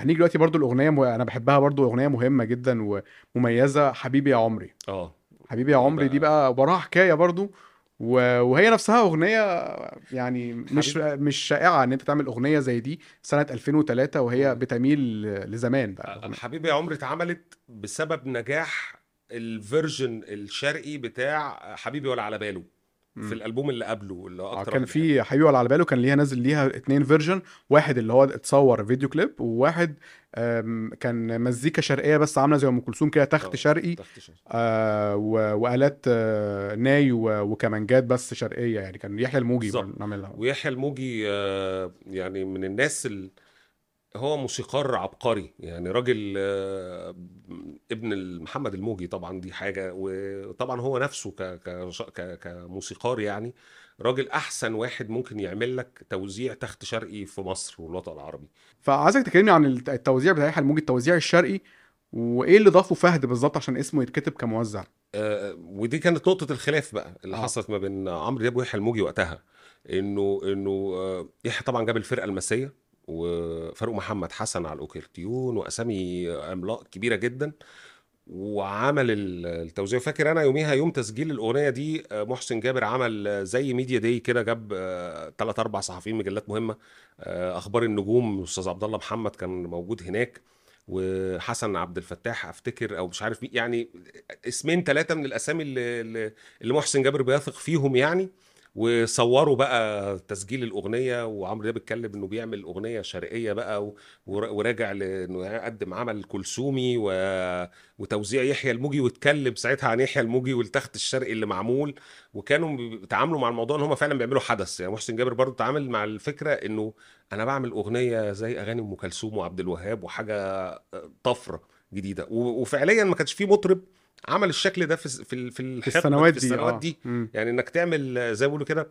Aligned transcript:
هنيجي 0.00 0.16
دلوقتي 0.16 0.38
برضو 0.38 0.58
الأغنية 0.58 0.90
مه... 0.90 1.14
أنا 1.14 1.24
بحبها 1.24 1.58
برضو 1.58 1.84
أغنية 1.84 2.08
مهمة 2.08 2.44
جدا 2.44 3.02
ومميزة 3.36 3.92
حبيبي 3.92 4.30
يا 4.30 4.36
عمري. 4.36 4.74
آه. 4.88 5.14
حبيبي 5.48 5.72
يا 5.72 5.76
عمري 5.76 6.08
دي 6.08 6.18
بقى 6.18 6.52
وراها 6.58 6.78
حكاية 6.78 7.14
برضو 7.14 7.50
و- 8.00 8.40
وهي 8.40 8.70
نفسها 8.70 9.00
أغنية 9.00 9.66
يعني 10.12 10.54
مش 10.54 10.96
مش 10.96 11.36
شائعة 11.36 11.84
إن 11.84 11.92
أنت 11.92 12.02
تعمل 12.02 12.26
أغنية 12.26 12.58
زي 12.58 12.80
دي 12.80 13.00
سنة 13.22 13.46
2003 13.50 14.20
وهي 14.20 14.54
بتميل 14.54 15.22
لزمان 15.50 15.94
بقى. 15.94 16.30
حبيبي 16.34 16.68
يا 16.68 16.74
عمري 16.74 16.94
اتعملت 16.94 17.58
بسبب 17.68 18.26
نجاح 18.26 18.94
الفيرجن 19.30 20.22
الشرقي 20.28 20.96
بتاع 20.98 21.58
حبيبي 21.76 22.08
ولا 22.08 22.22
على 22.22 22.38
باله. 22.38 22.62
في 23.22 23.34
الألبوم 23.34 23.70
اللي 23.70 23.84
قبله 23.84 24.26
اللي 24.26 24.42
هو 24.42 24.46
آه، 24.46 24.60
أكتر 24.60 24.72
كان 24.72 24.84
في 24.84 25.22
حبيبي 25.22 25.44
ولا 25.44 25.58
على 25.58 25.68
باله 25.68 25.84
كان 25.84 25.98
ليها 25.98 26.14
نازل 26.14 26.38
ليها 26.38 26.66
اتنين 26.66 27.04
version 27.04 27.42
واحد 27.70 27.98
اللي 27.98 28.12
هو 28.12 28.24
اتصور 28.24 28.84
فيديو 28.84 29.08
كليب 29.08 29.40
وواحد 29.40 29.94
كان 31.00 31.40
مزيكا 31.40 31.82
شرقية 31.82 32.16
بس 32.16 32.38
عاملة 32.38 32.56
زي 32.56 32.68
أم 32.68 32.80
كلثوم 32.80 33.10
كده 33.10 33.24
تخت 33.24 33.52
آه، 33.52 33.56
شرقي 33.56 33.94
تخت 33.94 34.18
شرقي. 34.18 34.38
آه 34.48 35.16
وآلات 35.54 36.04
آه 36.08 36.74
ناي 36.74 37.12
وكمانجات 37.12 38.04
بس 38.04 38.34
شرقية 38.34 38.80
يعني 38.80 38.98
كان 38.98 39.18
يحيى 39.18 39.38
الموجي 39.40 39.72
عاملها. 40.00 40.32
ويحيى 40.36 40.72
الموجي 40.72 41.24
آه، 41.28 41.92
يعني 42.06 42.44
من 42.44 42.64
الناس 42.64 43.06
ال... 43.06 43.30
هو 44.16 44.36
موسيقار 44.36 44.94
عبقري. 44.94 45.52
يعني 45.60 45.90
راجل 45.90 46.34
آه، 46.38 47.14
ابن 47.92 48.38
محمد 48.42 48.74
الموجي 48.74 49.06
طبعا 49.06 49.40
دي 49.40 49.52
حاجة. 49.52 49.90
وطبعا 49.94 50.80
هو 50.80 50.98
نفسه. 50.98 51.30
كموسيقار 52.42 53.20
يعني. 53.20 53.54
راجل 54.00 54.28
أحسن 54.28 54.74
واحد 54.74 55.08
ممكن 55.10 55.40
يعمل 55.40 55.76
لك 55.76 56.02
توزيع 56.10 56.54
تخت 56.54 56.84
شرقي 56.84 57.24
في 57.26 57.40
مصر 57.40 57.74
والوطن 57.82 58.12
العربي. 58.12 58.48
فعايزك 58.80 59.22
تكلمني 59.26 59.50
عن 59.50 59.64
الت- 59.66 59.88
التوزيع 59.88 60.32
بتاع 60.32 60.46
يحيى 60.46 60.62
الموجي 60.62 60.80
التوزيع 60.80 61.14
الشرقي 61.16 61.60
وإيه 62.12 62.56
اللي 62.56 62.70
ضافه 62.70 62.94
فهد 62.94 63.26
بالظبط 63.26 63.56
عشان 63.56 63.76
اسمه 63.76 64.02
يتكتب 64.02 64.32
كموزع؟ 64.32 64.84
آه، 65.14 65.54
ودي 65.58 65.98
كانت 65.98 66.28
نقطة 66.28 66.52
الخلاف 66.52 66.94
بقى 66.94 67.18
اللي 67.24 67.36
آه. 67.36 67.40
حصلت 67.42 67.70
ما 67.70 67.78
بين 67.78 68.08
عمرو 68.08 68.42
دياب 68.42 68.56
ويحيى 68.56 68.78
الموجي 68.78 69.00
وقتها. 69.02 69.42
إنه 69.90 70.40
إنه 70.44 70.70
آه، 70.94 71.28
يحيى 71.44 71.62
طبعا 71.64 71.84
جاب 71.84 71.96
الفرقة 71.96 72.24
المسية 72.24 72.72
وفاروق 73.08 73.94
محمد 73.96 74.32
حسن 74.32 74.66
على 74.66 74.74
الأوكرتيون 74.74 75.56
وأسامي 75.56 76.28
عملاق 76.30 76.84
كبيرة 76.88 77.16
جدا 77.16 77.52
وعمل 78.26 79.10
ال- 79.10 79.46
التوزيع. 79.46 79.98
فاكر 80.00 80.30
أنا 80.30 80.42
يوميها 80.42 80.72
يوم 80.74 80.90
تسجيل 80.90 81.30
الأغنية 81.30 81.70
دي 81.70 82.02
آه، 82.12 82.24
محسن 82.24 82.60
جابر 82.60 82.84
عمل 82.84 83.28
آه، 83.28 83.42
زي 83.42 83.74
ميديا 83.74 83.98
داي 83.98 84.18
كده 84.20 84.42
جاب 84.42 84.68
ثلاث 85.38 85.58
أربع 85.58 85.80
صحفيين 85.80 86.16
مجلات 86.16 86.48
مهمة 86.48 86.76
آه، 87.20 87.58
أخبار 87.58 87.82
النجوم 87.82 88.38
الاستاذ 88.38 88.68
عبد 88.68 88.84
الله 88.84 88.98
محمد 88.98 89.36
كان 89.36 89.62
موجود 89.62 90.02
هناك 90.02 90.40
وحسن 90.88 91.76
عبد 91.76 91.96
الفتاح 91.96 92.46
أفتكر 92.46 92.98
أو 92.98 93.08
مش 93.08 93.22
عارف 93.22 93.42
مين 93.42 93.50
يعني 93.54 93.88
اسمين 94.48 94.84
ثلاثة 94.84 95.14
من 95.14 95.24
الأسامي 95.24 95.62
اللي 95.62 96.32
اللي 96.62 96.74
محسن 96.74 97.02
جابر 97.02 97.22
بيثق 97.22 97.52
فيهم 97.52 97.96
يعني. 97.96 98.28
وصوروا 98.78 99.56
بقى 99.56 100.18
تسجيل 100.18 100.62
الأغنية 100.64 101.26
وعمرو 101.26 101.62
دياب 101.62 101.76
اتكلم 101.76 102.12
إنه 102.14 102.26
بيعمل 102.26 102.62
أغنية 102.62 103.00
شرقية 103.02 103.52
بقى 103.52 103.92
وراجع 104.26 104.92
لأنه 104.92 105.46
يقدم 105.46 105.94
عمل 105.94 106.24
كلثومي 106.24 106.96
و... 106.98 107.12
وتوزيع 107.98 108.42
يحيى 108.42 108.70
الموجي 108.70 109.00
واتكلم 109.00 109.54
ساعتها 109.54 109.88
عن 109.88 110.00
يحيى 110.00 110.22
الموجي 110.22 110.54
والتخت 110.54 110.96
الشرقي 110.96 111.32
اللي 111.32 111.46
معمول. 111.46 111.94
وكانوا 112.34 112.76
بيتعاملوا 112.76 113.40
مع 113.40 113.48
الموضوع 113.48 113.76
إن 113.76 113.82
هم 113.82 113.94
فعلا 113.94 114.14
بيعملوا 114.18 114.40
حدث. 114.40 114.80
يعني 114.80 114.92
محسن 114.92 115.16
جابر 115.16 115.34
برضه 115.34 115.52
اتعامل 115.52 115.90
مع 115.90 116.04
الفكرة 116.04 116.50
إنه 116.50 116.92
أنا 117.32 117.44
بعمل 117.44 117.70
أغنية 117.70 118.32
زي 118.32 118.60
أغاني 118.60 118.80
أم 118.80 118.94
كلثوم 118.94 119.36
وعبد 119.36 119.60
الوهاب 119.60 120.04
وحاجة 120.04 120.68
طفرة 121.22 121.62
جديدة. 121.94 122.26
وفعليا 122.30 123.04
ما 123.04 123.14
كانش 123.14 123.32
في 123.32 123.46
مطرب 123.46 123.80
عمل 124.28 124.48
الشكل 124.48 124.86
ده 124.86 124.96
في 124.96 125.08
في 125.24 125.50
في, 125.50 125.88
السنوات 125.88 126.34
في 126.34 126.40
دي 126.40 126.46
السنوات 126.46 126.74
آه. 126.74 126.78
دي. 126.78 126.98
يعني 127.34 127.50
إنك 127.50 127.68
تعمل 127.68 128.34
زي 128.34 128.46
ما 128.46 128.48
بيقولوا 128.48 128.66
كده 128.66 128.88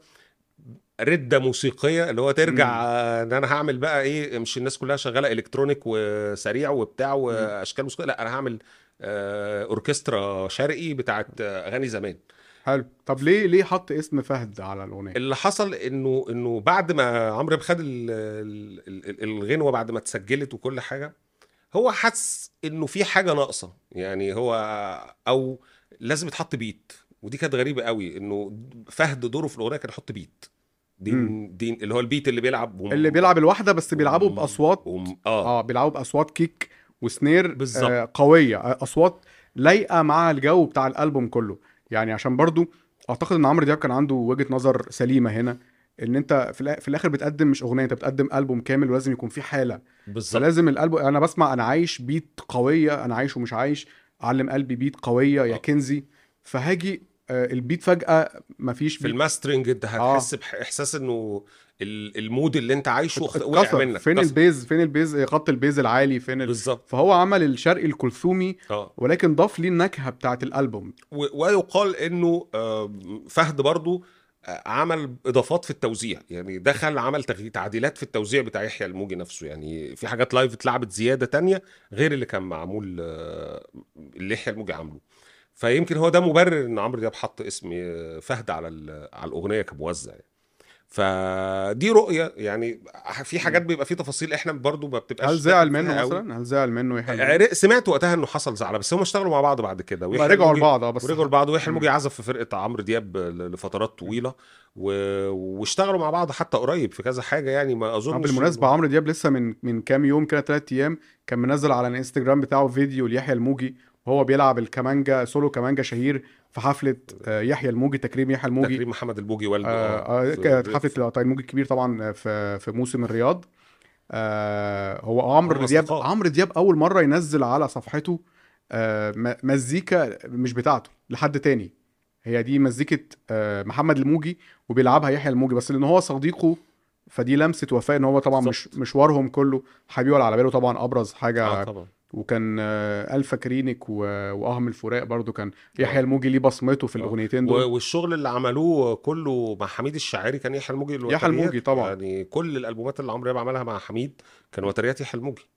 ردة 1.02 1.40
موسيقية 1.40 2.10
اللي 2.10 2.22
هو 2.22 2.32
ترجع 2.32 2.82
إن 3.22 3.34
أنا 3.34 3.54
هعمل 3.54 3.78
بقى 3.78 4.02
إيه 4.02 4.40
مش 4.40 4.58
الناس 4.58 4.78
كلها 4.78 4.96
شغالة 4.96 5.32
إلكترونيك 5.32 5.80
وسريع 5.86 6.70
وبتاع 6.70 7.14
وأشكال 7.14 7.84
موسيقية 7.84 8.06
لأ 8.06 8.22
أنا 8.22 8.30
هعمل 8.36 8.60
آه، 9.02 9.64
أوركسترا 9.64 10.48
شرقي 10.48 10.94
بتاعت 10.94 11.28
أغاني 11.42 11.88
زمان. 11.88 12.18
حلو. 12.64 12.86
طب 13.06 13.20
ليه 13.24 13.46
ليه 13.48 13.64
حط 13.64 13.92
اسم 13.92 14.22
فهد 14.22 14.62
على 14.62 14.84
الأغنية؟ 14.84 15.12
اللي 15.16 15.36
حصل 15.36 15.74
إنه 15.74 16.26
إنه 16.30 16.60
بعد 16.60 16.92
ما 16.92 17.28
عمرو 17.30 17.58
خد 17.58 17.80
ال- 17.80 17.86
ال- 18.12 19.10
ال- 19.10 19.24
الغنوة 19.24 19.72
بعد 19.72 19.92
ما 19.92 19.98
اتسجلت 19.98 20.54
وكل 20.54 20.80
حاجة 20.80 21.14
هو 21.78 21.92
حس 21.92 22.52
إنه 22.66 22.86
في 22.86 23.04
حاجة 23.04 23.34
ناقصة. 23.34 23.74
يعني 23.92 24.34
هو 24.34 24.54
أو 25.28 25.60
لازم 26.00 26.28
يتحط 26.28 26.56
بيت 26.56 26.92
ودي 27.22 27.38
كانت 27.38 27.56
غريبة 27.56 27.84
قوي 27.84 28.18
إنه 28.18 28.58
فهد 28.92 29.26
دوره 29.26 29.48
في 29.48 29.56
الأغنية 29.58 29.78
كان 29.78 29.90
يحط 29.90 30.12
بيت 30.12 30.46
دين 31.00 31.58
دين 31.58 31.78
اللي 31.82 31.94
هو 31.94 32.00
البيت 32.00 32.28
اللي 32.28 32.42
بيلعب 32.42 32.80
وم- 32.82 32.92
اللي 32.94 33.10
بيلعب 33.10 33.38
الواحدة 33.38 33.72
بس 33.72 33.94
بيلعبوا 33.94 34.28
وم- 34.30 34.36
بأصوات 34.36 34.82
وم- 34.86 35.18
آه. 35.26 35.46
آه 35.46 35.62
بيلعبوا 35.62 35.92
بأصوات 36.00 36.32
كيك 36.32 36.70
وسنير. 37.02 37.58
آه 37.78 38.10
قوية 38.14 38.58
آه، 38.58 38.78
أصوات 38.84 39.26
لايقة 39.56 40.02
مع 40.02 40.32
الجو 40.32 40.66
بتاع 40.66 40.88
الألبوم 40.88 41.28
كله. 41.28 41.58
يعني 41.92 42.14
عشان 42.14 42.38
برضو 42.38 42.66
أعتقد 43.10 43.36
إن 43.36 43.46
عمرو 43.46 43.66
دياب 43.66 43.78
كان 43.78 43.92
عنده 43.92 44.16
وجهة 44.16 44.46
نظر 44.50 44.86
سليمة 44.90 45.32
هنا. 45.32 45.58
إن 46.04 46.16
أنت 46.16 46.52
في, 46.54 46.76
في 46.82 46.88
الآخر 46.88 47.10
بتقدم 47.10 47.48
مش 47.48 47.64
أغنية 47.64 47.84
أنت 47.84 47.94
بتقدم 47.94 48.30
ألبوم 48.34 48.62
كامل 48.62 48.92
ولازم 48.92 49.12
يكون 49.12 49.30
فيه 49.30 49.42
حالة. 49.42 49.80
بالظبط. 50.08 50.34
فلازم 50.42 50.70
الالبوم 50.70 51.00
أنا 51.02 51.20
بسمع 51.20 51.54
أنا 51.54 51.64
عايش 51.64 52.02
بيت 52.02 52.40
قوية 52.48 53.06
أنا 53.06 53.16
عايش 53.16 53.38
ومش 53.38 53.54
عايش 53.54 53.88
علم 54.22 54.50
قلبي 54.50 54.76
beat 54.76 54.96
قوية 54.96 55.42
يا 55.44 55.54
آه. 55.56 55.58
كنزي. 55.58 56.04
فهاجي 56.44 57.02
آه، 57.30 57.54
ال 57.54 57.60
beat 57.60 57.84
فجأة 57.84 58.42
مفيش 58.60 58.98
في 58.98 59.08
ال 59.08 59.14
mastering 59.14 59.70
أنت 59.70 59.86
هتحس 59.86 60.36
باحساس 60.36 60.96
إنه 60.96 61.44
ال- 61.82 62.18
mood 62.18 62.56
اللي 62.56 62.74
أنت 62.74 62.88
عايشه 62.88 63.24
وقع 63.24 63.78
منك 63.78 63.98
فين 64.00 64.18
اتكسر. 64.18 64.30
ال 64.30 64.36
bass؟ 64.36 64.66
فين 64.66 64.82
ال 64.82 64.88
bass؟ 64.88 65.18
خط 65.24 65.50
ال 65.50 65.56
bass 65.56 65.80
العالي 65.80 66.20
فين 66.20 66.42
ال... 66.42 66.48
بالظبط. 66.48 66.90
فهو 66.90 67.12
عمل 67.12 67.44
الشرقي 67.44 67.86
الكلثومي 67.86 68.58
آه. 68.72 68.94
ولكن 68.98 69.36
ضاف 69.36 69.60
ليه 69.60 69.70
النكهة 69.70 70.10
بتاعت 70.10 70.44
الألبوم. 70.44 70.94
و- 71.12 71.44
ويقال 71.44 71.96
إنه 71.96 72.48
آه، 72.54 72.92
فهد 73.30 73.62
برضو 73.62 73.96
آه، 73.96 74.02
عمل 74.66 75.16
إضافات 75.26 75.66
في 75.66 75.72
التوزيع. 75.72 76.22
يعني 76.30 76.58
دخل 76.60 76.98
عمل 76.98 77.24
تعديلات 77.24 77.98
في 77.98 78.04
التوزيع 78.04 78.42
بتاع 78.42 78.64
يحيى 78.64 78.88
الموجي 78.88 79.16
نفسه. 79.16 79.48
يعني 79.48 79.96
في 79.96 80.08
حاجات 80.08 80.34
live 80.34 80.54
اتلعبت 80.54 80.92
زيادة 80.92 81.26
تانية 81.26 81.62
غير 81.94 82.12
اللي 82.12 82.26
كان 82.26 82.44
معمول 82.44 82.98
آه، 83.02 83.68
اللي 84.16 84.34
يحيى 84.34 84.54
الموجي 84.54 84.74
عامله 84.74 85.00
فيمكن 85.56 85.98
هو 85.98 86.10
ده 86.10 86.20
مبرر 86.20 86.66
إن 86.66 86.80
عمرو 86.80 87.00
دياب 87.00 87.16
حط 87.16 87.42
اسم 87.42 87.70
آه، 87.74 88.20
فهد 88.20 88.50
على 88.50 88.68
على 89.14 89.30
الأغنية 89.30 89.62
كموزع 89.62 90.12
يعني. 90.12 90.24
فدي 90.88 91.90
رؤية 91.90 92.34
يعني 92.38 92.80
في 93.24 93.40
حاجات 93.40 93.62
بيبقى 93.62 93.86
في 93.86 93.96
تفاصيل 93.96 94.34
إحنا 94.34 94.52
برضو 94.52 94.88
ما 94.88 95.00
بتبقاش 95.00 95.30
هل 95.30 95.38
زعل 95.38 95.72
منه. 95.72 96.06
مثلا؟ 96.06 96.38
هل 96.38 96.44
زعل 96.44 96.72
منه 96.72 97.00
يحيى 97.00 97.48
سمعت 97.52 97.90
وقتها 97.90 98.14
انه 98.14 98.26
حصل 98.26 98.56
زعل 98.56 98.80
بس 98.80 98.94
هم 98.94 99.02
اشتغلوا 99.02 99.32
مع 99.32 99.42
بعض 99.42 99.62
بعد 99.62 99.82
كده. 99.82 100.08
رجعوا 100.08 100.54
لبعض 100.58 100.84
آه 100.84 100.92
بس 100.92 101.04
ورجعوا 101.04 101.26
لبعض 101.26 101.50
ويحيى. 101.50 101.68
الموجي 101.68 101.90
عزف 101.90 102.14
في 102.14 102.24
فرقة 102.24 102.58
عمرو 102.58 102.84
دياب 102.84 103.18
لفترات 103.18 103.90
طويلة 104.00 104.34
و... 104.76 104.92
واشتغلوا 105.30 106.00
مع 106.00 106.10
بعض 106.10 106.32
حتى 106.32 106.58
قريب 106.58 106.94
في 106.94 107.04
كذا 107.04 107.22
حاجة 107.22 107.50
يعني 107.50 107.76
ما 107.76 107.98
أظنش 107.98 108.32
بالمناسبة 108.32 108.68
عمرو 108.68 108.88
دياب 108.88 109.08
لسه 109.08 109.30
من 109.30 109.56
من 109.64 109.82
كام 109.82 110.06
يوم 110.06 110.26
كده 110.26 110.42
ثلاث 110.42 110.74
أيام 110.74 110.98
كان 111.28 111.40
منزل 111.40 111.72
على 111.72 111.88
الانستجرام 111.88 112.42
بتاعه 112.42 112.68
فيديو 112.68 113.08
ليحيى 113.08 113.34
الموجي 113.34 113.76
وهو 114.08 114.24
بيلعب 114.24 114.60
الكمانجا 114.60 115.26
سولو 115.26 115.50
كمانجا 115.50 115.84
شهير 115.84 116.24
في 116.52 116.62
حفلة 116.62 116.96
آه، 117.26 117.42
يحيى 117.42 117.70
الموجي 117.70 117.98
تكريم 117.98 118.32
يحيى 118.32 118.48
الموجي 118.50 118.74
تكريم 118.74 118.90
محمد 118.90 119.18
الموجي 119.18 119.48
والده 119.48 119.70
آه 119.70 120.22
آه 120.30 120.36
في 120.36 120.42
كانت. 120.42 120.70
حفلة 120.70 121.12
الموجي 121.18 121.42
الكبير 121.42 121.66
طبعا 121.66 122.12
في 122.12 122.60
في 122.60 122.72
موسم 122.72 123.04
الرياض 123.04 123.46
آه 124.12 125.02
هو 125.06 125.32
عمرو 125.32 125.66
دياب. 125.66 125.86
عمرو 125.94 126.30
دياب 126.30 126.52
أول 126.52 126.76
مرة 126.76 127.02
ينزل 127.02 127.44
على 127.44 127.68
صفحته 127.68 128.20
آه 128.72 129.14
مزيكا 129.44 130.18
مش 130.28 130.54
بتاعته 130.54 130.90
لحد 131.10 131.40
تاني 131.40 131.74
هي 132.24 132.44
دي 132.44 132.60
مزيكة 132.60 133.00
آه 133.30 133.64
محمد 133.64 133.98
الموجي 133.98 134.40
وبيلعبها 134.70 135.10
يحيى 135.10 135.32
الموجي 135.32 135.56
بس 135.56 135.72
لأن 135.72 135.84
هو 135.84 136.00
صديقه 136.00 136.58
فدي 137.10 137.36
لمسة 137.36 137.68
وفاء 137.72 137.98
إن 137.98 138.04
هو 138.04 138.20
طبعا 138.20 138.42
مش. 138.42 138.70
مشوارهم 138.78 139.30
كله 139.30 139.64
حبيبي 139.88 140.12
ولا 140.16 140.24
على 140.24 140.38
باله 140.38 140.50
طبعا 140.50 140.84
أبرز 140.84 141.14
حاجة 141.14 141.46
آه 141.48 141.64
طبعا 141.64 141.88
وكان 142.14 142.58
آه 142.60 143.16
ألفا 143.16 143.38
كرينك 143.38 143.90
وأهم 143.90 144.68
الفراق 144.68 145.04
برضو 145.04 145.32
كان 145.32 145.52
يحيى 145.80 146.00
الموجي 146.00 146.30
ليه 146.30 146.40
بصمته 146.40 146.88
في 146.88 146.96
آه. 147.00 147.02
الأغنيتين 147.02 147.46
دول 147.46 147.64
والشغل 147.64 148.14
اللي 148.14 148.30
عملوه 148.30 148.96
كله 148.96 149.58
مع 149.60 149.68
حميد 149.68 149.96
الشاعري 149.96 150.40
كان 150.40 150.56
يحيى 150.56 150.74
الموجي 150.74 150.96
الوتريات. 150.96 151.24
الموجي 151.24 151.60
طبعا. 151.60 151.90
يعني 151.90 152.24
كل 152.24 152.58
الألبومات 152.58 153.00
اللي 153.00 153.12
عمرو 153.12 153.24
دياب 153.24 153.38
عملها 153.38 153.64
مع 153.64 153.78
حميد 153.78 154.22
كان 154.52 154.66
وتريات 154.66 155.02
يحيى 155.02 155.20
الموجي 155.20 155.48